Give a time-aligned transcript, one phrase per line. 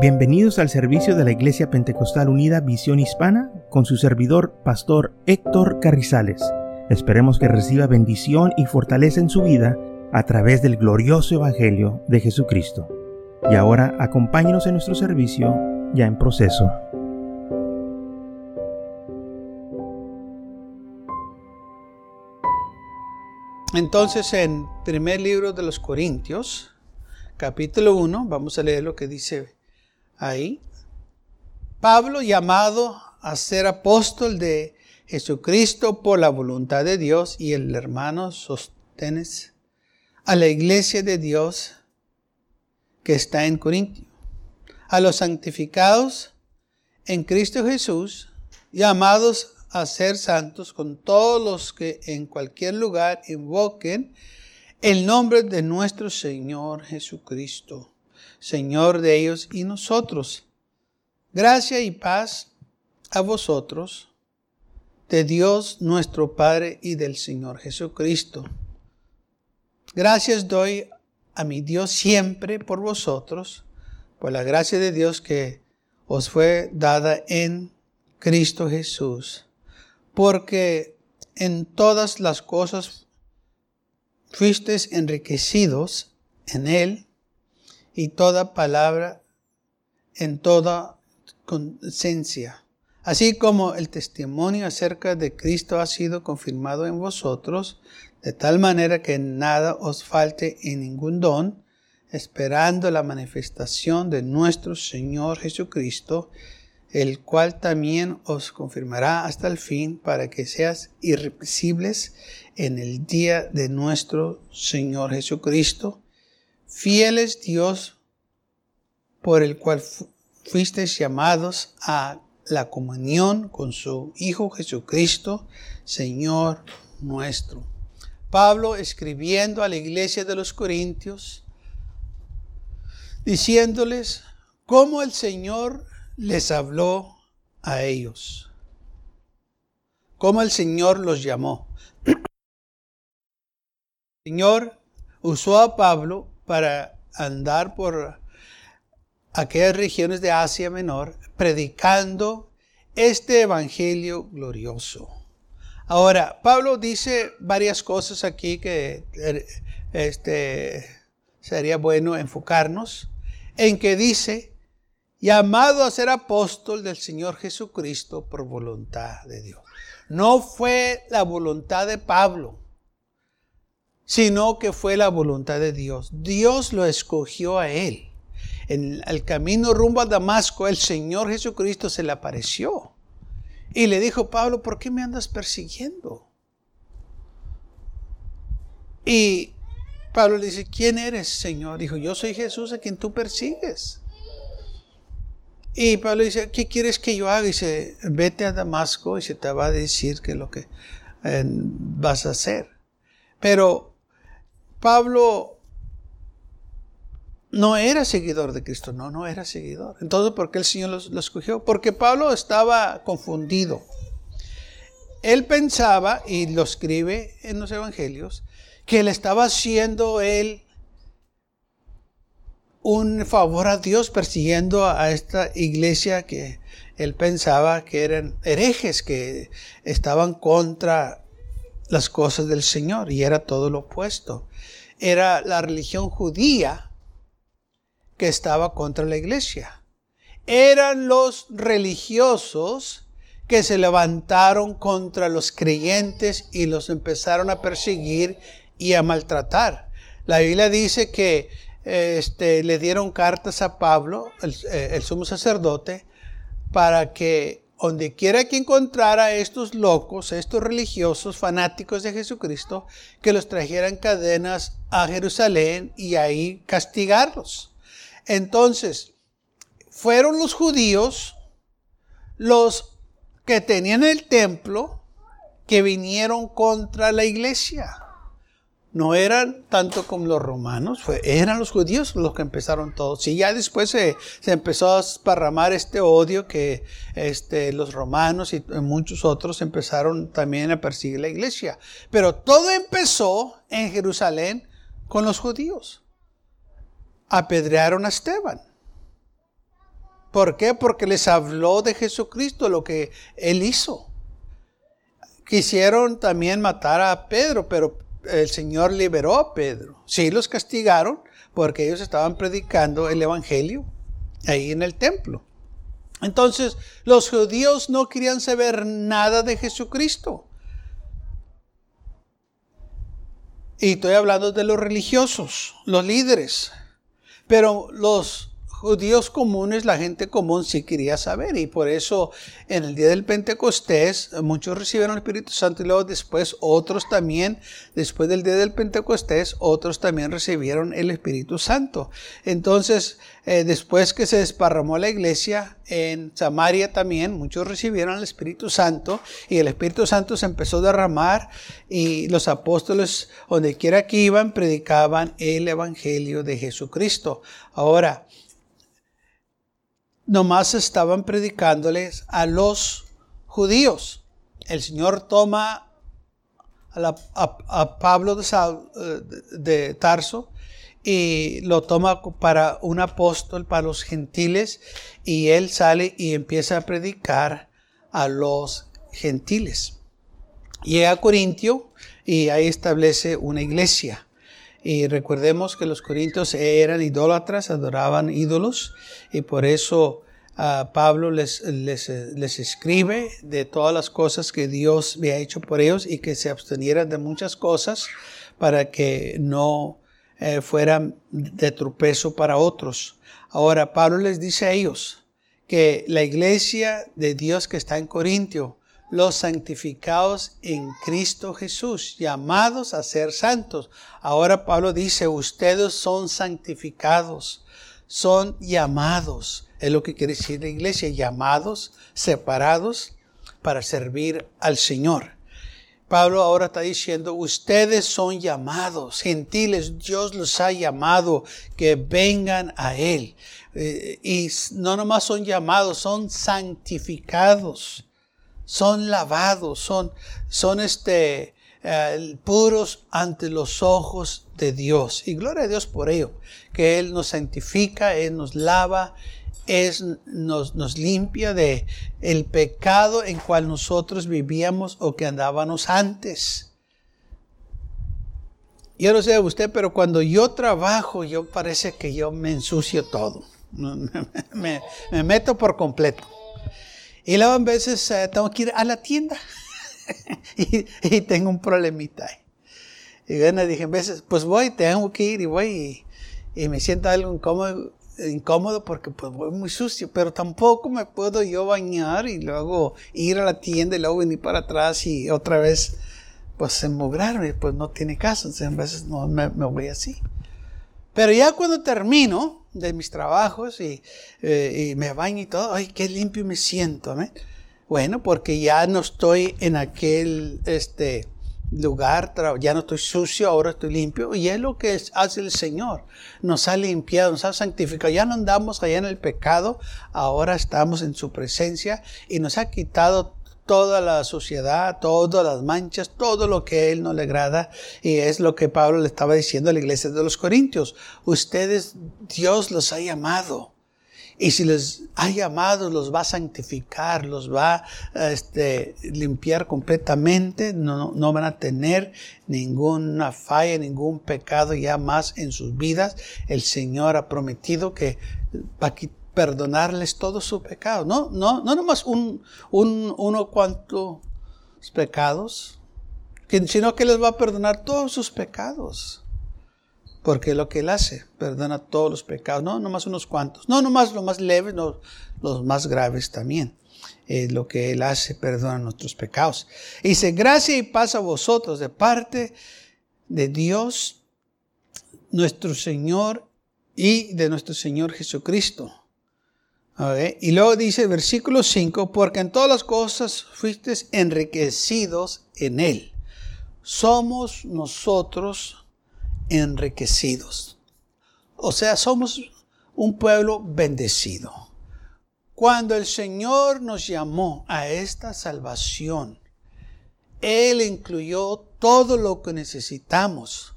[0.00, 5.80] Bienvenidos al servicio de la Iglesia Pentecostal Unida Visión Hispana con su servidor, Pastor Héctor
[5.80, 6.40] Carrizales.
[6.88, 9.76] Esperemos que reciba bendición y fortaleza en su vida
[10.12, 12.86] a través del glorioso Evangelio de Jesucristo.
[13.50, 15.52] Y ahora acompáñenos en nuestro servicio
[15.94, 16.70] ya en proceso.
[23.74, 26.70] Entonces, en primer libro de los Corintios,
[27.36, 29.57] capítulo 1, vamos a leer lo que dice
[30.18, 30.60] ahí.
[31.80, 38.32] Pablo llamado a ser apóstol de Jesucristo por la voluntad de Dios y el hermano
[38.32, 39.54] Sostenes
[40.24, 41.76] a la iglesia de Dios
[43.02, 44.04] que está en Corintio,
[44.88, 46.34] a los santificados
[47.06, 48.28] en Cristo Jesús,
[48.70, 54.14] llamados a ser santos con todos los que en cualquier lugar invoquen
[54.82, 57.94] el nombre de nuestro Señor Jesucristo
[58.38, 60.46] Señor de ellos y nosotros.
[61.32, 62.52] Gracia y paz
[63.10, 64.08] a vosotros,
[65.08, 68.44] de Dios nuestro Padre y del Señor Jesucristo.
[69.94, 70.88] Gracias doy
[71.34, 73.64] a mi Dios siempre por vosotros,
[74.18, 75.62] por la gracia de Dios que
[76.06, 77.72] os fue dada en
[78.18, 79.46] Cristo Jesús,
[80.14, 80.98] porque
[81.36, 83.06] en todas las cosas
[84.30, 86.12] fuisteis enriquecidos
[86.46, 87.07] en Él
[87.98, 89.22] y toda palabra
[90.14, 91.00] en toda
[91.44, 92.62] conciencia.
[93.02, 97.80] Así como el testimonio acerca de Cristo ha sido confirmado en vosotros,
[98.22, 101.64] de tal manera que nada os falte en ningún don,
[102.12, 106.30] esperando la manifestación de nuestro Señor Jesucristo,
[106.92, 112.14] el cual también os confirmará hasta el fin para que seas irrepresibles
[112.54, 116.00] en el día de nuestro Señor Jesucristo
[116.68, 117.96] fieles Dios
[119.22, 119.82] por el cual
[120.44, 125.46] fuisteis llamados a la comunión con su Hijo Jesucristo,
[125.84, 126.64] Señor
[127.00, 127.64] nuestro.
[128.30, 131.44] Pablo escribiendo a la iglesia de los Corintios,
[133.24, 134.22] diciéndoles
[134.66, 135.86] cómo el Señor
[136.16, 137.16] les habló
[137.62, 138.50] a ellos,
[140.18, 141.68] cómo el Señor los llamó.
[142.04, 142.16] El
[144.24, 144.78] Señor
[145.22, 148.18] usó a Pablo para andar por
[149.32, 152.50] aquellas regiones de Asia Menor predicando
[152.96, 155.08] este evangelio glorioso.
[155.86, 159.04] Ahora, Pablo dice varias cosas aquí que
[159.92, 160.84] este,
[161.40, 163.08] sería bueno enfocarnos,
[163.56, 164.52] en que dice,
[165.20, 169.60] llamado a ser apóstol del Señor Jesucristo por voluntad de Dios.
[170.08, 172.58] No fue la voluntad de Pablo,
[174.08, 176.08] sino que fue la voluntad de Dios.
[176.10, 178.08] Dios lo escogió a él.
[178.66, 182.92] En el camino rumbo a Damasco, el Señor Jesucristo se le apareció
[183.74, 186.26] y le dijo, Pablo, ¿por qué me andas persiguiendo?
[189.04, 189.52] Y
[190.14, 191.78] Pablo le dice, ¿quién eres, Señor?
[191.78, 194.00] Dijo, yo soy Jesús a quien tú persigues.
[195.74, 197.42] Y Pablo dice, ¿qué quieres que yo haga?
[197.42, 200.66] Dice, vete a Damasco y se te va a decir que lo que
[201.24, 202.70] eh, vas a hacer.
[203.38, 203.97] Pero
[204.80, 205.58] Pablo
[207.50, 209.96] no era seguidor de Cristo, no, no era seguidor.
[210.00, 211.64] Entonces, ¿por qué el Señor lo, escogió?
[211.64, 213.82] Porque Pablo estaba confundido.
[215.22, 218.44] Él pensaba, y lo escribe en los evangelios,
[218.86, 220.62] que le estaba haciendo él
[222.82, 226.60] un favor a Dios persiguiendo a esta iglesia que
[226.96, 229.50] él pensaba que eran herejes, que
[229.84, 231.24] estaban contra
[231.88, 234.46] las cosas del Señor, y era todo lo opuesto
[234.98, 236.90] era la religión judía
[238.16, 239.82] que estaba contra la iglesia.
[240.46, 243.06] Eran los religiosos
[243.46, 248.38] que se levantaron contra los creyentes y los empezaron a perseguir
[248.76, 249.90] y a maltratar.
[250.26, 251.48] La Biblia dice que
[251.84, 256.04] este, le dieron cartas a Pablo, el, eh, el sumo sacerdote,
[256.72, 262.86] para que donde quiera que encontrara a estos locos, estos religiosos fanáticos de Jesucristo,
[263.22, 267.70] que los trajeran cadenas a Jerusalén y ahí castigarlos.
[268.26, 269.12] Entonces,
[269.90, 271.36] fueron los judíos
[272.36, 272.98] los
[273.44, 275.02] que tenían el templo
[275.66, 278.07] que vinieron contra la iglesia
[278.92, 283.16] no eran tanto como los romanos, eran los judíos los que empezaron todo.
[283.16, 289.24] Sí, ya después se, empezó a esparramar este odio que este, los romanos y muchos
[289.24, 291.78] otros empezaron también a perseguir la iglesia.
[292.10, 294.66] Pero todo empezó en Jerusalén
[295.06, 296.02] con los judíos.
[297.28, 298.62] Apedrearon a Esteban.
[300.32, 300.74] ¿Por qué?
[300.74, 304.06] Porque les habló de Jesucristo, lo que Él hizo.
[305.46, 307.98] Quisieron también matar a Pedro, pero
[308.30, 310.02] el Señor liberó a Pedro.
[310.06, 311.20] Sí, los castigaron
[311.54, 313.84] porque ellos estaban predicando el Evangelio
[314.46, 315.44] ahí en el templo.
[316.20, 320.46] Entonces, los judíos no querían saber nada de Jesucristo.
[323.80, 326.72] Y estoy hablando de los religiosos, los líderes.
[327.46, 328.47] Pero los
[328.80, 332.30] judíos comunes, la gente común sí quería saber y por eso
[332.68, 337.58] en el día del Pentecostés muchos recibieron el Espíritu Santo y luego después otros también,
[337.96, 342.10] después del día del Pentecostés, otros también recibieron el Espíritu Santo.
[342.44, 348.70] Entonces, eh, después que se desparramó la iglesia en Samaria también, muchos recibieron el Espíritu
[348.70, 351.50] Santo y el Espíritu Santo se empezó a derramar
[351.88, 357.42] y los apóstoles, donde quiera que iban, predicaban el Evangelio de Jesucristo.
[357.72, 358.28] Ahora,
[360.28, 363.06] nomás estaban predicándoles a los
[363.46, 364.24] judíos.
[364.68, 365.90] El Señor toma
[366.92, 369.20] a, Pablo de, eh,
[369.58, 370.50] de, Tarso
[371.02, 374.80] y lo toma para un apóstol para los gentiles
[375.24, 377.70] y él sale y empieza a predicar
[378.12, 380.00] a los gentiles.
[380.84, 381.90] Llega a Corintio
[382.24, 384.27] y ahí establece una iglesia.
[384.90, 388.94] Y recordemos que los corintios eran idólatras, adoraban ídolos,
[389.30, 390.22] y por eso
[390.56, 395.82] ah, Pablo les, les, les, escribe de todas las cosas que Dios había hecho por
[395.82, 398.08] ellos y que se abstenieran de muchas cosas
[398.56, 399.98] para que no
[400.40, 403.18] eh, fueran de tropezo para otros.
[403.50, 405.26] Ahora, Pablo les dice a ellos
[405.66, 408.77] que la iglesia de Dios que está en Corintio
[409.10, 413.90] los santificados en Cristo Jesús, llamados a ser santos.
[414.20, 417.64] Ahora Pablo dice, ustedes son santificados,
[418.06, 419.66] son llamados.
[419.80, 423.14] Es lo que quiere decir la iglesia, llamados, separados
[423.62, 425.36] para servir al Señor.
[426.08, 431.44] Pablo ahora está diciendo, ustedes son llamados, gentiles, Dios los ha llamado
[431.76, 433.36] que vengan a Él.
[433.74, 438.07] Eh, y no nomás son llamados, son santificados
[438.68, 440.12] son lavados, son,
[440.46, 445.26] son este, eh, puros ante los ojos de Dios.
[445.26, 446.32] Y gloria a Dios por ello,
[446.74, 449.14] que Él nos santifica, Él nos lava,
[449.66, 451.86] es, nos, nos limpia de
[452.20, 456.74] el pecado en cual nosotros vivíamos o que andábamos antes.
[458.98, 463.44] Yo no sé usted, pero cuando yo trabajo, yo parece que yo me ensucio todo.
[464.52, 464.82] me
[465.24, 466.22] meto por completo.
[467.28, 469.36] Y luego a veces eh, tengo que ir a la tienda
[470.56, 472.36] y, tengo un problemita ahí.
[473.26, 476.06] Y bueno, dije, a veces, pues voy, tengo que ir y voy
[476.54, 481.42] y, me siento algo incómodo, incómodo porque pues voy muy sucio, pero tampoco me puedo
[481.42, 485.58] yo bañar y luego ir a la tienda y luego venir para atrás y otra
[485.58, 485.98] vez
[486.56, 490.16] pues emograrme, pues no tiene caso, entonces a veces no me voy así.
[491.18, 494.04] Pero ya cuando termino de mis trabajos y,
[494.40, 497.16] eh, y, me baño y todo, ay, qué limpio me siento.
[497.88, 501.26] Bueno, porque ya no estoy en aquel este,
[501.72, 504.32] lugar, ya no estoy sucio, ahora estoy limpio.
[504.32, 506.04] Y es lo que hace el Señor.
[506.40, 508.12] Nos ha limpiado, nos ha santificado.
[508.12, 509.80] Ya no andamos allá en el pecado,
[510.12, 513.34] ahora estamos en su presencia y nos ha quitado
[513.68, 517.70] toda la suciedad, todas las manchas, todo lo que a Él no le agrada.
[518.02, 520.96] Y es lo que Pablo le estaba diciendo a la iglesia de los Corintios.
[521.24, 521.94] Ustedes,
[522.34, 523.74] Dios los ha llamado.
[524.40, 527.84] Y si les ha llamado, los va a santificar, los va
[528.14, 530.72] a este, limpiar completamente.
[530.72, 532.12] No, no van a tener
[532.46, 536.16] ninguna falla, ningún pecado ya más en sus vidas.
[536.46, 538.18] El Señor ha prometido que
[538.82, 538.94] va a
[539.38, 541.06] perdonarles todos sus pecados.
[541.06, 542.42] No, no, no nomás un,
[542.72, 544.18] un, uno cuantos
[544.92, 545.78] pecados,
[546.66, 549.22] sino que les va a perdonar todos sus pecados.
[550.24, 554.12] Porque lo que Él hace, perdona todos los pecados, no nomás unos cuantos, no nomás
[554.12, 555.00] los más leves, no,
[555.40, 556.76] los más graves también.
[557.28, 559.68] lo que Él hace, perdona nuestros pecados.
[560.02, 562.54] Dice, gracia y paz a vosotros de parte
[563.28, 564.20] de Dios,
[565.30, 566.50] nuestro Señor
[566.96, 568.92] y de nuestro Señor Jesucristo
[570.40, 576.12] y luego dice versículo 5, porque en todas las cosas fuiste enriquecidos en Él.
[576.82, 578.86] Somos nosotros
[579.48, 580.78] enriquecidos.
[581.56, 582.40] O sea, somos
[582.94, 584.52] un pueblo bendecido.
[585.54, 589.40] Cuando el Señor nos llamó a esta salvación,
[590.40, 593.74] Él incluyó todo lo que necesitamos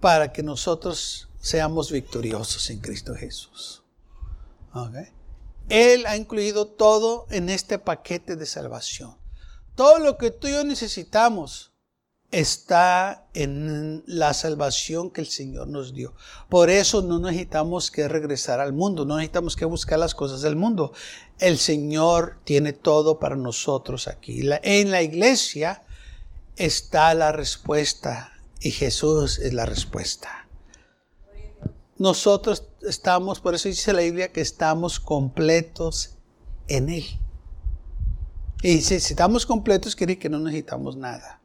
[0.00, 3.81] para que nosotros seamos victoriosos en Cristo Jesús.
[5.68, 9.16] Él ha incluido todo en este paquete de salvación.
[9.74, 11.72] Todo lo que tú y yo necesitamos
[12.32, 16.14] está en la salvación que el Señor nos dio.
[16.48, 20.56] Por eso no necesitamos que regresar al mundo, no necesitamos que buscar las cosas del
[20.56, 20.92] mundo.
[21.38, 24.40] El Señor tiene todo para nosotros aquí.
[24.62, 25.82] En la iglesia
[26.56, 30.41] está la respuesta y Jesús es la respuesta.
[32.02, 36.16] Nosotros estamos, por eso dice la Biblia que estamos completos
[36.66, 37.04] en Él.
[38.60, 41.40] Y si estamos completos, quiere que no necesitamos nada.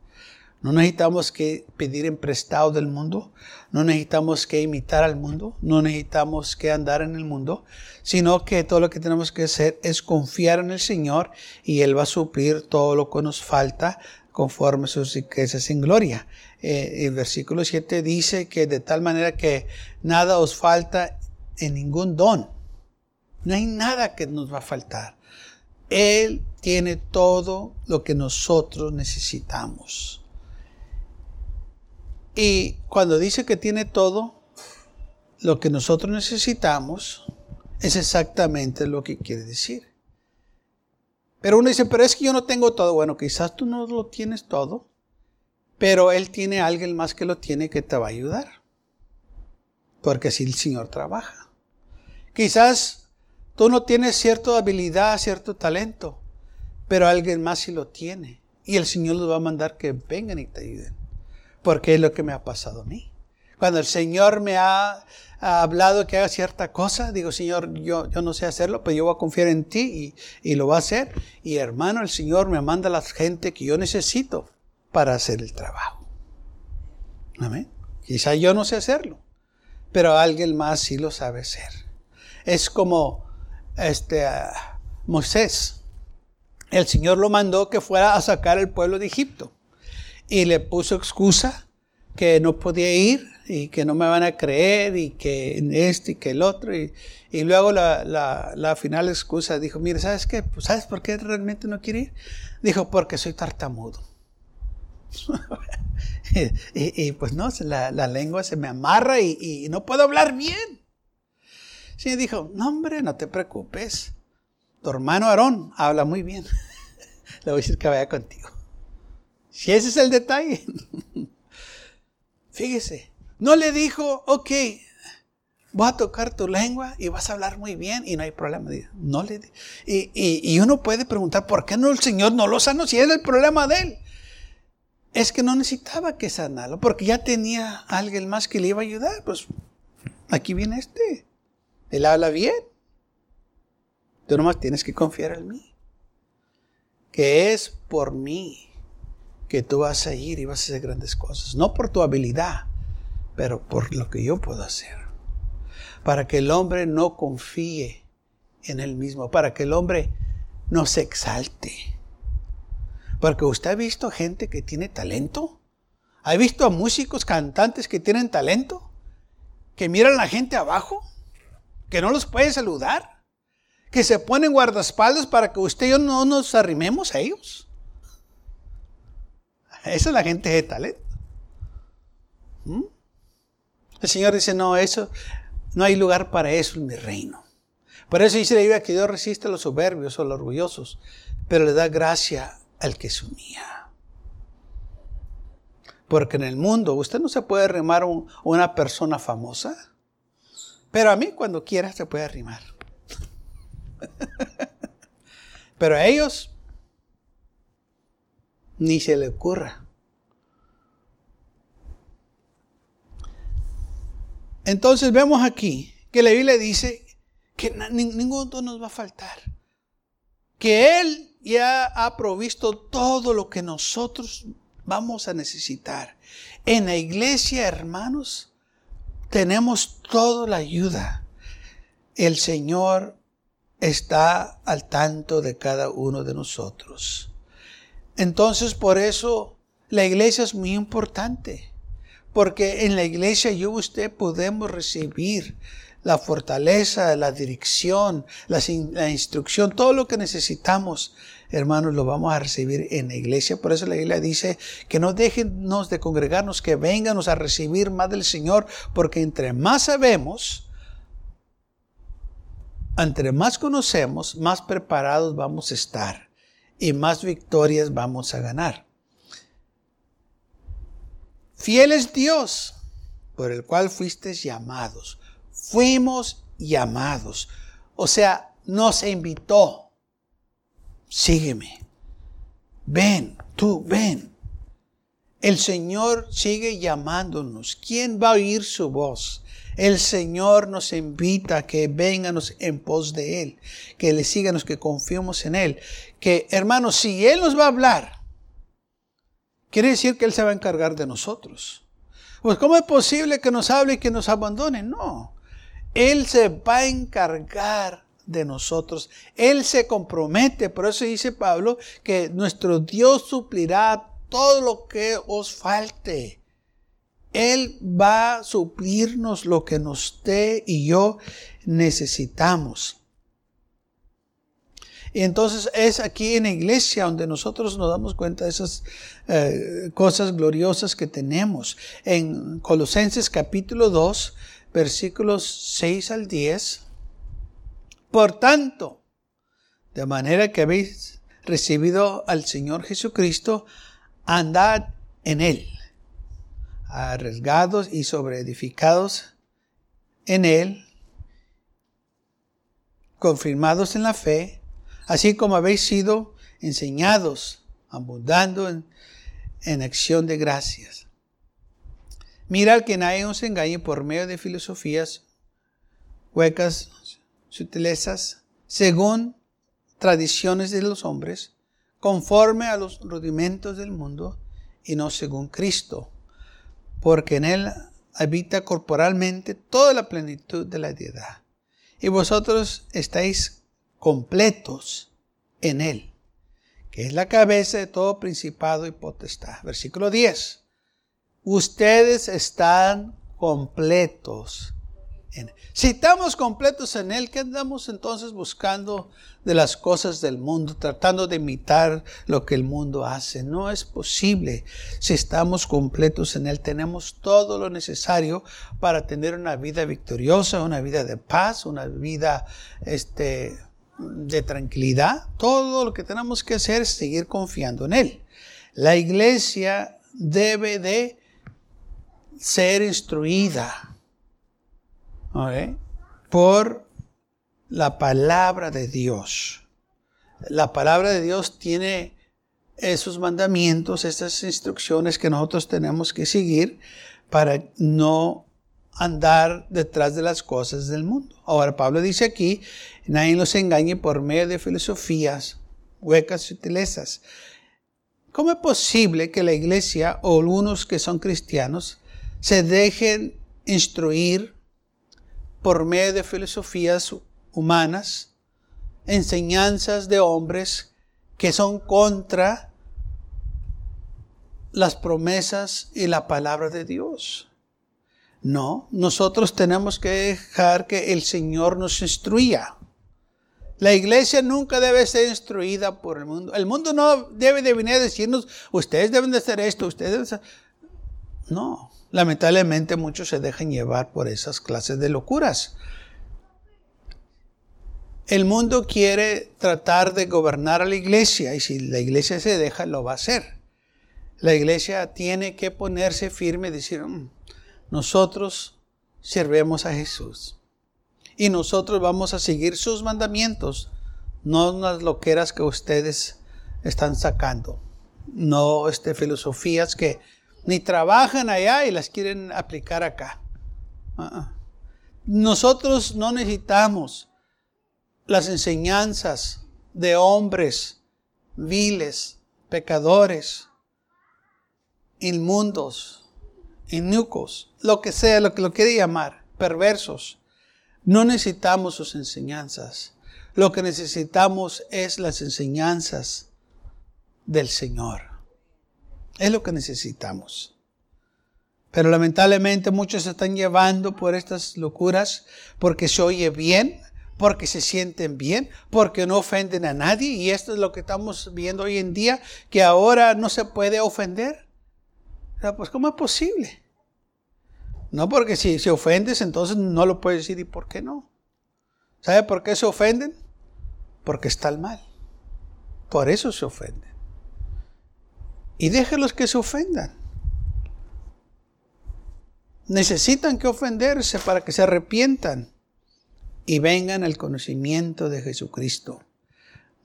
[0.64, 3.32] No necesitamos que pedir en prestado del mundo,
[3.72, 7.64] no necesitamos que imitar al mundo, no necesitamos que andar en el mundo,
[8.02, 11.30] sino que todo lo que tenemos que hacer es confiar en el Señor
[11.64, 14.00] y Él va a suplir todo lo que nos falta
[14.38, 16.28] conforme sus riquezas en gloria.
[16.62, 19.66] Eh, el versículo 7 dice que de tal manera que
[20.04, 21.18] nada os falta
[21.58, 22.48] en ningún don.
[23.44, 25.18] No hay nada que nos va a faltar.
[25.90, 30.24] Él tiene todo lo que nosotros necesitamos.
[32.36, 34.40] Y cuando dice que tiene todo
[35.40, 37.26] lo que nosotros necesitamos,
[37.82, 39.88] es exactamente lo que quiere decir.
[41.42, 42.94] Pero uno dice, pero es que yo no tengo todo.
[42.94, 44.88] Bueno, quizás tú no lo tienes todo,
[45.78, 48.48] pero Él tiene a alguien más que lo tiene que te va a ayudar.
[50.02, 51.50] Porque así el Señor trabaja.
[52.34, 53.10] Quizás
[53.56, 56.20] tú no tienes cierta habilidad, cierto talento,
[56.88, 58.42] pero alguien más sí lo tiene.
[58.66, 60.98] Y el Señor los va a mandar que vengan y te ayuden
[61.68, 63.12] porque es lo que me ha pasado a mí.
[63.58, 65.04] Cuando el Señor me ha,
[65.40, 69.18] hablado que haga cierta cosa, digo, Señor, yo, no sé hacerlo, pero yo voy a
[69.18, 71.12] confiar en ti y, lo va a hacer.
[71.44, 74.50] Y hermano, el Señor me manda la gente que yo necesito
[74.92, 76.06] para hacer el trabajo.
[77.40, 77.70] Amén.
[78.04, 79.20] Quizá yo no sé hacerlo,
[79.92, 81.70] pero alguien más sí lo sabe hacer.
[82.46, 83.26] Es como
[83.78, 84.26] este,
[85.06, 85.82] Moisés.
[86.72, 89.52] El Señor lo mandó que fuera a sacar el pueblo de Egipto
[90.30, 91.68] y le puso excusa
[92.16, 96.16] que no podía ir y que no me van a creer y que este y
[96.16, 96.76] que el otro.
[96.76, 96.94] Y,
[97.32, 100.44] y luego la, la, final excusa dijo, mire, ¿sabes qué?
[100.44, 102.14] Pues, ¿Sabes por qué realmente no quiere ir?
[102.62, 104.02] Dijo, porque soy tartamudo.
[106.74, 110.36] y, y, pues no, la, la, lengua se me amarra y, y, no puedo hablar
[110.36, 110.82] bien.
[111.96, 114.14] Sí, dijo, no hombre, no te preocupes.
[114.84, 116.44] Tu hermano Aarón habla muy bien.
[117.46, 118.50] Le voy a decir que vaya contigo.
[119.50, 120.64] Si ese es el detalle.
[122.52, 124.52] Fíjese, no le dijo, ok,
[125.74, 128.70] voy a tocar tu lengua y vas a hablar muy bien y no hay problema.
[128.96, 129.42] No le
[129.86, 132.98] y, y, y, uno puede preguntar, ¿por qué no el Señor no lo sanó si
[132.98, 133.98] era el problema de él?
[135.14, 138.86] Es que no necesitaba que sanarlo, porque ya tenía alguien más que le iba a
[138.86, 139.24] ayudar.
[139.24, 139.48] Pues
[140.30, 141.26] aquí viene este.
[141.90, 142.56] Él habla bien.
[144.28, 145.74] Tú nomás tienes que confiar en mí.
[147.12, 148.70] Que es por mí
[149.48, 151.56] que tú vas a ir y vas a hacer grandes cosas.
[151.56, 152.66] No por tu habilidad,
[153.38, 154.98] pero por lo que yo puedo hacer.
[156.04, 158.04] Para que el hombre no confíe
[158.64, 160.10] en él mismo, para que el hombre
[160.70, 161.72] no se exalte.
[163.22, 165.62] Porque usted ha visto gente que tiene talento.
[166.24, 168.92] ¿Ha visto a músicos, cantantes que tienen talento?
[169.76, 171.04] Que miran a la gente abajo,
[171.90, 173.24] que no los puede saludar,
[173.92, 177.68] que se ponen guardaespaldas para que usted y yo no nos arrimemos a ellos.
[179.86, 181.02] Esa es la gente de talento.
[182.66, 182.97] ¿Mm?
[184.02, 185.10] El Señor dice, no, eso,
[185.74, 187.44] no hay lugar para eso en mi reino.
[188.10, 191.00] Por eso dice la Biblia que Dios resiste a los soberbios o los orgullosos,
[191.48, 193.26] pero le da gracia al que se.
[196.08, 198.08] Porque en el mundo usted no se puede arrimar a
[198.44, 199.92] una persona famosa,
[200.92, 202.62] pero a mí cuando quiera se puede arrimar.
[205.78, 206.52] pero a ellos
[208.78, 209.87] ni se le ocurra.
[214.68, 217.06] Entonces vemos aquí que la Biblia dice
[217.56, 219.40] que ninguno nos va a faltar.
[220.60, 224.46] Que Él ya ha provisto todo lo que nosotros
[224.84, 226.18] vamos a necesitar.
[226.66, 228.52] En la iglesia, hermanos,
[229.30, 231.24] tenemos toda la ayuda.
[232.16, 233.16] El Señor
[233.80, 237.32] está al tanto de cada uno de nosotros.
[238.18, 239.56] Entonces, por eso
[239.88, 241.72] la iglesia es muy importante,
[242.38, 245.58] porque en la iglesia yo usted podemos recibir
[246.04, 248.60] la fortaleza, la dirección, la,
[249.10, 251.16] instrucción, todo lo que necesitamos,
[251.50, 253.58] hermanos, lo vamos a recibir en la iglesia.
[253.58, 258.12] Por eso la iglesia dice que no déjenos de congregarnos, que venganos a recibir más
[258.12, 260.70] del Señor, porque entre más sabemos,
[263.00, 266.30] entre más conocemos, más preparados vamos a estar
[266.78, 268.87] y más victorias vamos a ganar.
[271.58, 272.76] Fiel es Dios,
[273.36, 275.18] por el cual fuisteis llamados.
[275.52, 277.50] Fuimos llamados.
[277.96, 279.90] O sea, nos invitó.
[281.10, 281.86] Sígueme.
[282.86, 284.34] Ven, tú, ven.
[285.42, 287.76] El Señor sigue llamándonos.
[287.76, 289.44] ¿Quién va a oír su voz?
[289.76, 293.58] El Señor nos invita a que venganos en pos de Él,
[293.98, 295.80] que le síganos, que confiemos en Él.
[296.20, 298.17] Que, hermanos, si Él nos va a hablar,
[299.70, 301.84] quiere decir que Él se va a encargar de nosotros.
[302.42, 304.84] Pues, ¿cómo es posible que nos hable y que nos abandone?
[304.84, 305.34] No.
[305.94, 309.10] Él se va a encargar de nosotros.
[309.36, 310.70] Él se compromete.
[310.70, 316.40] Por eso dice Pablo que nuestro Dios suplirá todo lo que os falte.
[317.34, 321.18] Él va a suplirnos lo que nos usted y yo
[321.66, 322.97] necesitamos.
[325.18, 328.84] Y entonces es aquí en la iglesia donde nosotros nos damos cuenta de esas
[329.28, 331.76] eh, cosas gloriosas que tenemos.
[332.06, 334.36] En Colosenses capítulo 2,
[334.72, 335.44] versículos
[335.80, 336.82] 6 al 10.
[338.12, 339.02] Por tanto,
[339.96, 343.66] de manera que habéis recibido al Señor Jesucristo,
[344.24, 344.90] andad
[345.24, 345.68] en Él
[346.90, 349.34] arriesgados y sobreedificados
[350.28, 350.86] en Él,
[353.18, 354.62] confirmados en la fe,
[355.08, 358.86] así como habéis sido enseñados, abundando en,
[359.64, 361.08] en acción de gracias.
[362.48, 365.24] Mira que nadie os engañe por medio de filosofías
[366.34, 366.92] huecas,
[367.50, 369.36] sutilezas, según
[369.98, 371.54] tradiciones de los hombres,
[372.00, 374.38] conforme a los rudimentos del mundo
[374.84, 376.12] y no según Cristo
[377.02, 377.72] porque en Él
[378.14, 381.44] habita corporalmente toda la plenitud de la deidad.
[382.00, 383.57] Y vosotros estáis
[384.00, 385.12] completos
[385.62, 386.12] en Él,
[386.92, 389.62] que es la cabeza de todo principado y potestad.
[389.64, 390.64] Versículo 10.
[391.44, 394.74] Ustedes están completos
[395.74, 399.12] si estamos completos en Él, ¿qué andamos entonces buscando
[399.46, 403.44] de las cosas del mundo, tratando de imitar lo que el mundo hace?
[403.44, 404.64] No es posible.
[405.00, 408.44] Si estamos completos en Él, tenemos todo lo necesario
[408.80, 412.48] para tener una vida victoriosa, una vida de paz, una vida
[412.82, 413.60] este,
[414.00, 415.28] de tranquilidad.
[415.38, 418.22] Todo lo que tenemos que hacer es seguir confiando en Él.
[418.74, 421.20] La iglesia debe de
[422.40, 423.96] ser instruida
[426.30, 426.88] por
[427.70, 429.68] la palabra de Dios.
[430.50, 432.14] La palabra de Dios tiene
[432.78, 436.80] esos mandamientos, esas instrucciones que nosotros tenemos que seguir
[437.30, 438.47] para no
[438.98, 441.36] andar detrás de las cosas del mundo.
[441.46, 442.62] Ahora Pablo dice aquí,
[443.06, 445.58] nadie nos engañe por medio de filosofías
[446.02, 447.22] huecas sutilezas.
[448.32, 452.00] ¿Cómo es posible que la iglesia o algunos que son cristianos
[452.40, 454.54] se dejen instruir
[455.62, 457.16] por medio de filosofías
[457.52, 458.36] humanas,
[459.06, 460.94] enseñanzas de hombres
[461.38, 462.72] que son contra
[464.72, 467.47] las promesas y la palabra de Dios.
[468.48, 472.76] No, nosotros tenemos que dejar que el Señor nos instruya.
[473.78, 476.54] La iglesia nunca debe ser instruida por el mundo.
[476.54, 480.26] El mundo no debe de venir a decirnos, ustedes deben de hacer esto, ustedes deben
[480.26, 480.42] de hacer...
[481.50, 485.76] No, Lamentablemente muchos se dejan llevar por esas clases de locuras.
[488.28, 492.86] El mundo quiere tratar de gobernar a la iglesia y si la iglesia se deja,
[492.86, 493.60] lo va a hacer.
[494.38, 497.30] La iglesia tiene que ponerse firme y decir, mm,
[497.90, 498.80] nosotros
[499.22, 500.58] servemos a Jesús
[501.36, 503.92] y nosotros vamos a seguir sus mandamientos,
[504.44, 506.40] no las loqueras que ustedes
[506.84, 507.82] están sacando,
[508.28, 510.20] no este, filosofías que
[510.66, 513.42] ni trabajan allá y las quieren aplicar acá.
[514.18, 514.46] Uh-uh.
[515.26, 517.30] Nosotros no necesitamos
[518.26, 521.02] las enseñanzas de hombres
[521.56, 523.68] viles, pecadores,
[525.20, 526.27] inmundos,
[526.90, 530.40] inucos, lo que sea, lo que lo quiere llamar, perversos.
[531.04, 533.14] No necesitamos sus enseñanzas.
[533.56, 536.50] Lo que necesitamos es las enseñanzas
[537.46, 538.22] del Señor.
[539.40, 540.76] Es lo que necesitamos.
[541.92, 545.46] Pero lamentablemente muchos se están llevando por estas locuras
[545.80, 547.02] porque se oye bien,
[547.38, 550.30] porque se sienten bien, porque no ofenden a nadie.
[550.30, 554.00] Y esto es lo que estamos viendo hoy en día, que ahora no se puede
[554.00, 554.67] ofender.
[555.76, 556.84] Pues ¿cómo es posible?
[558.12, 560.60] No, porque si, se ofendes, entonces no lo puedes decir.
[560.60, 561.30] ¿Y por qué no?
[562.22, 563.36] ¿Sabe por qué se ofenden?
[564.24, 565.02] Porque está el mal.
[566.10, 567.12] Por eso se ofenden.
[568.78, 570.16] Y déjenlos que se ofendan.
[572.88, 575.74] Necesitan que ofenderse para que se arrepientan
[576.66, 579.24] y vengan al conocimiento de Jesucristo.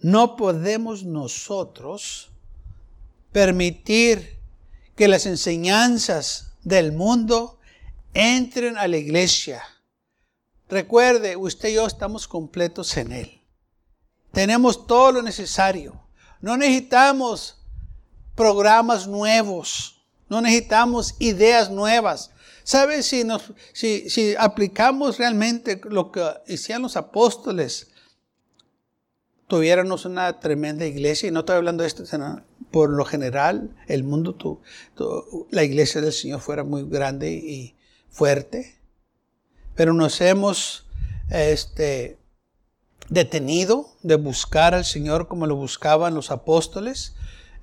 [0.01, 2.33] No podemos nosotros
[3.31, 4.42] permitir
[5.03, 7.59] que las enseñanzas del mundo
[8.15, 9.61] entren a la iglesia.
[10.69, 13.43] Recuerde, usted y yo estamos completos en Él.
[14.31, 16.01] Tenemos todo lo necesario.
[16.41, 17.59] No necesitamos
[18.37, 20.05] programas nuevos.
[20.29, 22.31] No necesitamos ideas nuevas.
[22.63, 27.89] ¿Sabe si, nos, si, si aplicamos realmente lo que hicieron los apóstoles?
[29.49, 32.05] Tuviéramos una tremenda iglesia, y no estoy hablando de esto,
[32.73, 34.61] por lo general, el mundo,
[35.51, 37.77] la iglesia del Señor fuera muy grande y
[38.09, 38.79] fuerte,
[39.75, 40.87] pero nos hemos
[41.31, 42.19] este,
[43.09, 47.15] detenido de buscar al Señor como lo buscaban los apóstoles.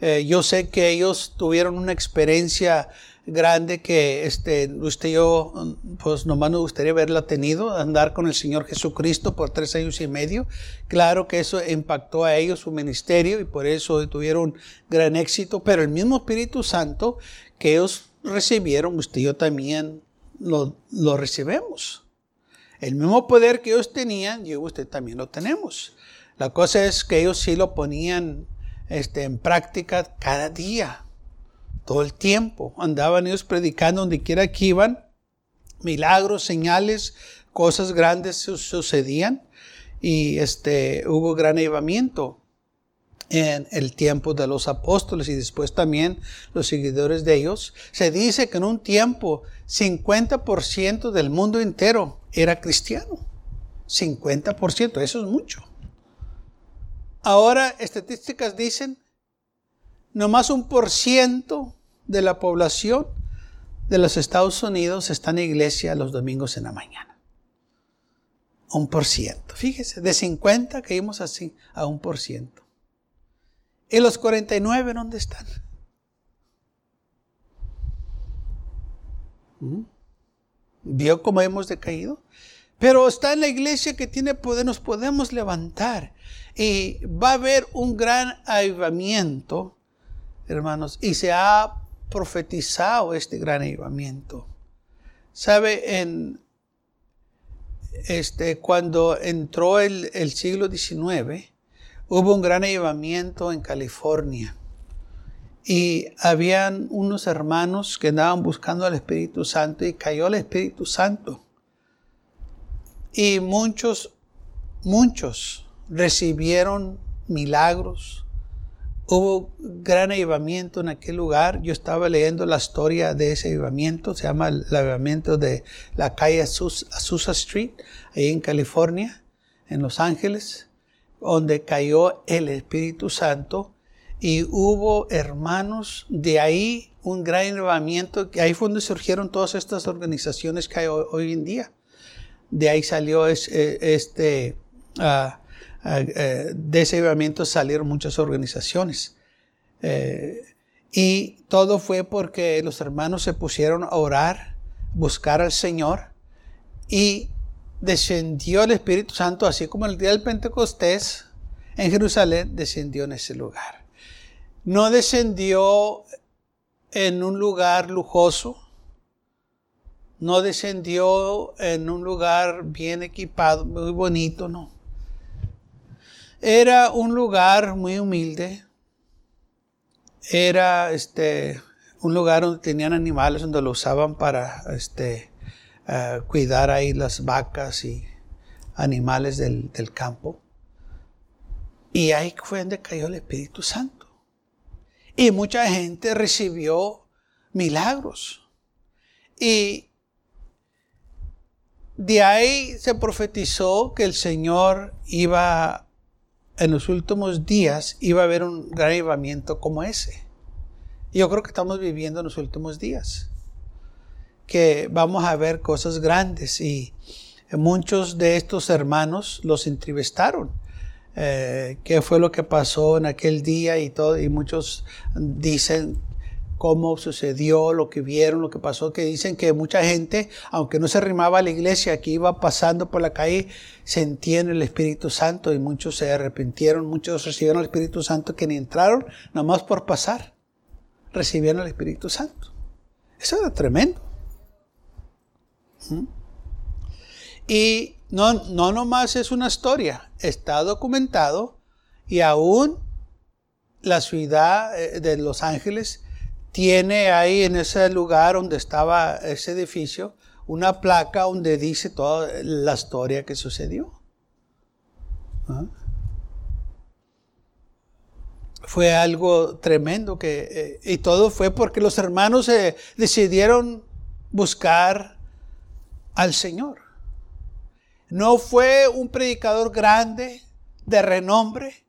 [0.02, 2.90] Eh, yo sé que ellos tuvieron una experiencia
[3.26, 8.34] grande que este, usted y yo, pues nomás nos gustaría haberla tenido, andar con el
[8.34, 10.48] Señor Jesucristo por tres años y medio.
[10.88, 14.56] Claro que eso impactó a ellos su ministerio y por eso tuvieron
[14.90, 17.18] gran éxito, pero el mismo Espíritu Santo
[17.58, 20.02] que ellos recibieron, usted y yo también
[20.40, 22.04] lo, lo recibimos.
[22.80, 25.94] El mismo poder que ellos tenían, yo y usted también lo tenemos.
[26.38, 28.48] La cosa es que ellos sí lo ponían
[28.89, 31.06] este, en práctica cada día
[31.86, 32.73] todo el tiempo.
[32.78, 35.06] Andaban ellos predicando donde quiera que iban.
[35.82, 37.15] Milagros, señales,
[37.54, 39.43] cosas grandes sucedían.
[40.02, 42.39] Y este, hubo gran avivamiento
[43.30, 46.19] en el tiempo de los apóstoles y después también
[46.54, 47.73] los seguidores de ellos.
[47.91, 53.19] Se dice que en un tiempo 50% del mundo entero era cristiano.
[53.88, 55.63] 50%, eso es mucho.
[57.22, 58.98] Ahora estadísticas dicen
[60.14, 61.76] nomás un por ciento
[62.08, 63.08] de la población
[63.90, 67.18] de los Estados Unidos está en la iglesia los domingos en la mañana.
[68.72, 69.56] Un por ciento.
[69.56, 72.64] Fíjese, de 50 caímos así a un por ciento.
[73.90, 75.46] ¿Y los 49 dónde están?
[79.60, 79.82] ¿Mm?
[80.84, 82.22] ¿Vio cómo hemos decaído?
[82.78, 86.14] Pero está en la iglesia que tiene poder, nos podemos levantar.
[86.56, 89.78] Y va a haber un gran avivamiento,
[90.48, 90.98] hermanos.
[91.02, 91.74] Y se ha
[92.10, 94.46] profetizado este gran avivamiento.
[95.34, 96.02] ¿Sabe?
[96.02, 96.42] En,
[98.08, 101.52] este, cuando entró el, el siglo XIX,
[102.08, 104.56] hubo un gran avivamiento en California.
[105.66, 111.44] Y habían unos hermanos que andaban buscando al Espíritu Santo y cayó el Espíritu Santo.
[113.14, 114.14] Y muchos,
[114.84, 118.25] muchos recibieron milagros,
[119.12, 121.63] Hubo gran avivamiento en aquel lugar.
[121.63, 124.13] Yo estaba leyendo la historia de ese avivamiento.
[124.13, 125.63] Se llama el avivamiento de
[125.95, 127.71] la calle Azusa Street,
[128.15, 129.23] ahí en California,
[129.67, 130.67] en Los Ángeles,
[131.19, 133.73] donde cayó el Espíritu Santo.
[134.19, 140.69] Y hubo hermanos de ahí, un gran avivamiento, ahí fue donde surgieron todas estas organizaciones
[140.69, 141.71] que hay hoy, en día.
[142.52, 143.34] De ahí salió eh,
[143.82, 144.56] este...
[144.99, 145.39] Ah,
[145.86, 149.15] eh, de ese avivamiento salieron muchas organizaciones.
[149.82, 150.42] Eh,
[150.92, 154.56] y todo fue porque los hermanos se pusieron a orar,
[154.94, 156.10] buscar al Señor
[156.88, 157.30] y
[157.80, 161.26] descendió el Espíritu Santo, así como el día del Pentecostés
[161.78, 163.86] en Jerusalén, descendió en ese lugar.
[164.65, 166.04] No descendió
[166.92, 168.58] en un lugar lujoso,
[170.20, 174.79] no descendió en un lugar bien equipado, muy bonito, no.
[176.41, 178.63] Era un lugar muy humilde.
[180.32, 181.62] Era este,
[182.02, 185.32] un lugar donde tenían animales, donde lo usaban para este,
[185.88, 188.06] eh, cuidar ahí las vacas y
[188.75, 190.41] animales del, del campo.
[191.91, 194.08] Y ahí fue donde cayó el Espíritu Santo.
[195.15, 197.06] Y mucha gente recibió
[197.52, 198.47] milagros.
[199.38, 199.89] Y
[201.97, 205.88] de ahí se profetizó que el Señor iba
[206.60, 210.24] en los últimos días iba a haber un gran avivamiento como ese.
[211.13, 213.30] yo creo que estamos viviendo en los últimos días.
[214.45, 216.93] Que vamos a ver cosas grandes y
[217.52, 220.52] muchos de estos hermanos los entrevistaron.
[221.15, 225.98] Eh, qué fue lo que pasó en aquel día y todo y muchos dicen
[226.60, 230.89] cómo sucedió, lo que vieron, lo que pasó, que dicen que mucha gente, aunque no
[230.89, 233.48] se arrimaba a la iglesia, que iba pasando por la calle,
[233.86, 238.58] sentían el Espíritu Santo y muchos se arrepintieron, muchos recibieron el Espíritu Santo que ni
[238.58, 240.34] entraron, nomás por pasar,
[241.13, 242.52] recibieron el Espíritu Santo.
[243.17, 244.02] Eso era tremendo.
[245.89, 246.08] ¿Mm?
[247.48, 251.58] Y no, no nomás es una historia, está documentado
[252.06, 252.80] y aún
[253.82, 256.04] la ciudad eh, de Los Ángeles
[256.52, 260.16] tiene ahí en ese lugar donde estaba ese edificio
[260.48, 263.94] una placa donde dice toda la historia que sucedió.
[265.48, 265.66] ¿Ah?
[268.64, 273.84] Fue algo tremendo que, eh, y todo fue porque los hermanos eh, decidieron
[274.32, 275.18] buscar
[276.16, 276.80] al Señor.
[278.10, 280.42] No fue un predicador grande,
[280.88, 281.86] de renombre,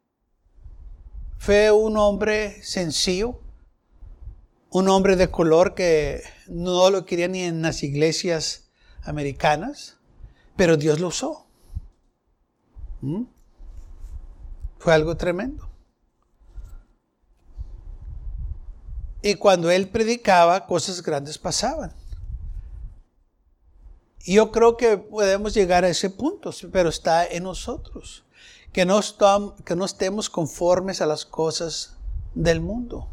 [1.39, 3.41] fue un hombre sencillo,
[4.71, 8.71] un hombre de color que no lo quería ni en las iglesias
[9.03, 9.99] americanas,
[10.57, 11.47] pero Dios lo usó.
[13.01, 13.25] ¿Mm?
[14.79, 15.69] Fue algo tremendo.
[19.23, 21.93] Y cuando él predicaba, cosas grandes pasaban.
[24.25, 28.25] Yo creo que podemos llegar a ese punto, pero está en nosotros.
[28.73, 29.01] Que no,
[29.65, 31.97] que no estemos conformes a las cosas
[32.35, 33.09] del mundo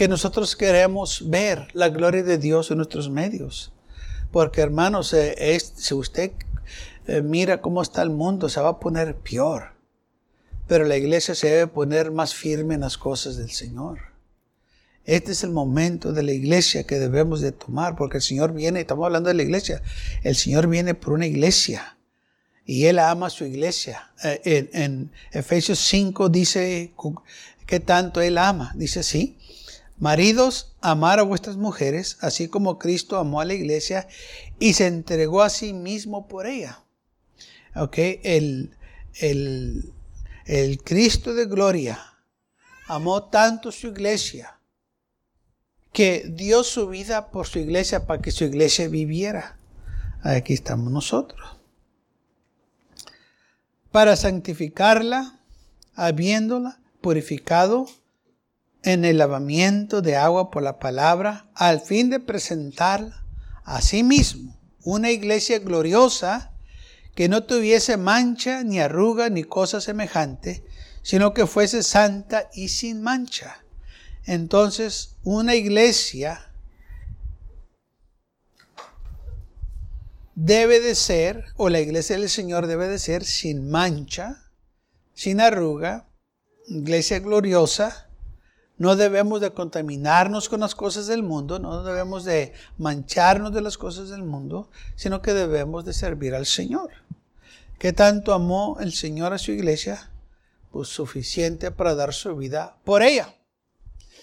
[0.00, 3.70] que nosotros queremos ver la gloria de Dios en nuestros medios.
[4.32, 6.32] Porque hermanos, eh, si usted
[7.06, 9.74] eh, mira cómo está el mundo, se va a poner peor.
[10.66, 13.98] Pero la iglesia se debe poner más firme en las cosas del Señor.
[15.04, 18.80] Este es el momento de la iglesia que debemos de tomar, porque el Señor viene,
[18.80, 19.82] estamos hablando de la iglesia,
[20.22, 21.98] el Señor viene por una iglesia
[22.64, 24.12] y Él ama a su iglesia.
[24.24, 24.40] Eh,
[24.72, 26.90] en, en Efesios 5 dice
[27.66, 28.72] que tanto Él ama.
[28.76, 29.36] Dice así,
[30.00, 34.08] Maridos, amar a vuestras mujeres, así como Cristo amó a la iglesia
[34.58, 36.82] y se entregó a sí mismo por ella.
[37.76, 38.74] Ok, el,
[39.16, 39.92] el,
[40.46, 42.00] el Cristo de gloria
[42.88, 44.58] amó tanto su iglesia
[45.92, 49.58] que dio su vida por su iglesia para que su iglesia viviera.
[50.22, 51.58] Aquí estamos nosotros.
[53.92, 55.40] Para santificarla,
[55.94, 57.86] habiéndola purificado
[58.82, 63.24] en el lavamiento de agua por la palabra, al fin de presentar
[63.64, 66.52] a sí mismo una iglesia gloriosa
[67.14, 70.64] que no tuviese mancha, ni arruga, ni cosa semejante,
[71.02, 73.64] sino que fuese santa y sin mancha.
[74.24, 76.50] Entonces, una iglesia
[80.34, 84.50] debe de ser, o la iglesia del Señor debe de ser sin mancha,
[85.14, 86.08] sin arruga,
[86.68, 88.09] iglesia gloriosa,
[88.80, 93.76] no debemos de contaminarnos con las cosas del mundo, no debemos de mancharnos de las
[93.76, 96.88] cosas del mundo, sino que debemos de servir al Señor.
[97.78, 100.10] ¿Qué tanto amó el Señor a su iglesia?
[100.72, 103.34] Pues suficiente para dar su vida por ella.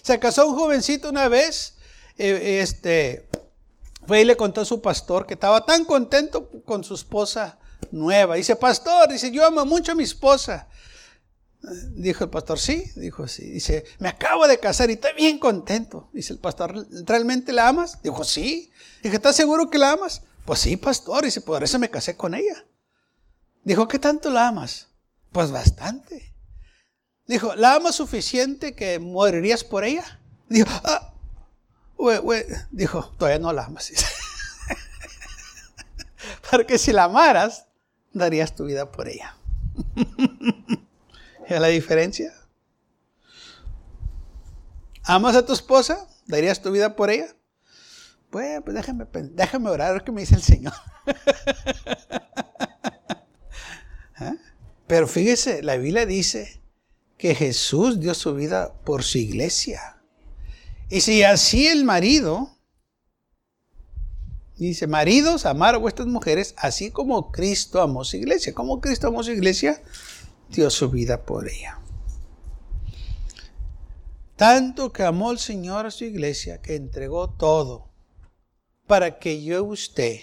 [0.02, 1.76] Se casó un jovencito una vez,
[2.16, 3.28] eh, este,
[4.08, 7.60] fue y le contó a su pastor que estaba tan contento con su esposa
[7.92, 8.34] nueva.
[8.34, 10.66] Dice, pastor, dice, yo amo mucho a mi esposa.
[11.60, 13.50] Dijo el pastor, sí, dijo sí.
[13.50, 16.08] Dice, me acabo de casar y estoy bien contento.
[16.12, 18.00] Dice el pastor, ¿realmente la amas?
[18.02, 18.70] Dijo, sí.
[19.02, 20.22] Dije, ¿estás seguro que la amas?
[20.44, 21.24] Pues sí, pastor.
[21.24, 22.64] Dice, por eso me casé con ella.
[23.64, 24.88] Dijo, ¿qué tanto la amas?
[25.32, 26.32] Pues bastante.
[27.26, 30.20] Dijo, ¿la amas suficiente que morirías por ella?
[30.48, 31.12] Dijo, ah,
[32.70, 33.92] dijo, todavía no la amas.
[36.50, 37.66] Porque si la amaras,
[38.12, 39.36] darías tu vida por ella.
[41.56, 42.32] ¿Es la diferencia?
[45.04, 46.06] ¿Amas a tu esposa?
[46.26, 47.34] ¿Darías tu vida por ella?
[48.30, 50.74] Pues, pues déjame, déjame orar a ver qué me dice el Señor.
[54.16, 54.34] ¿Ah?
[54.86, 56.60] Pero fíjese, la Biblia dice
[57.16, 60.02] que Jesús dio su vida por su iglesia.
[60.90, 62.54] Y si así el marido,
[64.56, 68.52] dice, maridos, amar a vuestras mujeres, así como Cristo amó su iglesia.
[68.52, 69.80] ¿Cómo Cristo amó su iglesia?
[70.50, 71.80] Dio su vida por ella.
[74.36, 77.88] Tanto que amó el Señor a su iglesia que entregó todo
[78.86, 80.20] para que yo y usted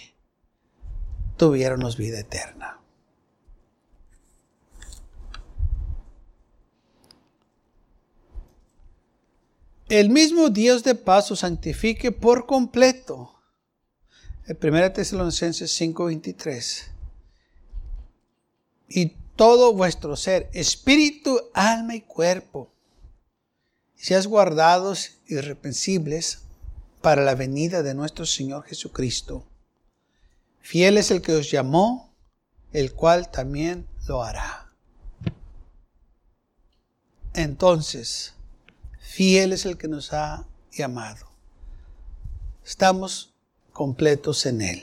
[1.36, 2.80] tuviéramos vida eterna.
[9.88, 13.34] El mismo Dios de paz os santifique por completo.
[14.46, 16.90] El 1 Tesalonicenses 5:23.
[18.88, 22.72] Y todo vuestro ser, espíritu, alma y cuerpo,
[23.94, 26.40] seas guardados irreprensibles
[27.02, 29.44] para la venida de nuestro Señor Jesucristo.
[30.60, 32.12] Fiel es el que os llamó,
[32.72, 34.72] el cual también lo hará.
[37.34, 38.34] Entonces,
[38.98, 41.30] fiel es el que nos ha llamado.
[42.64, 43.34] Estamos
[43.72, 44.82] completos en Él.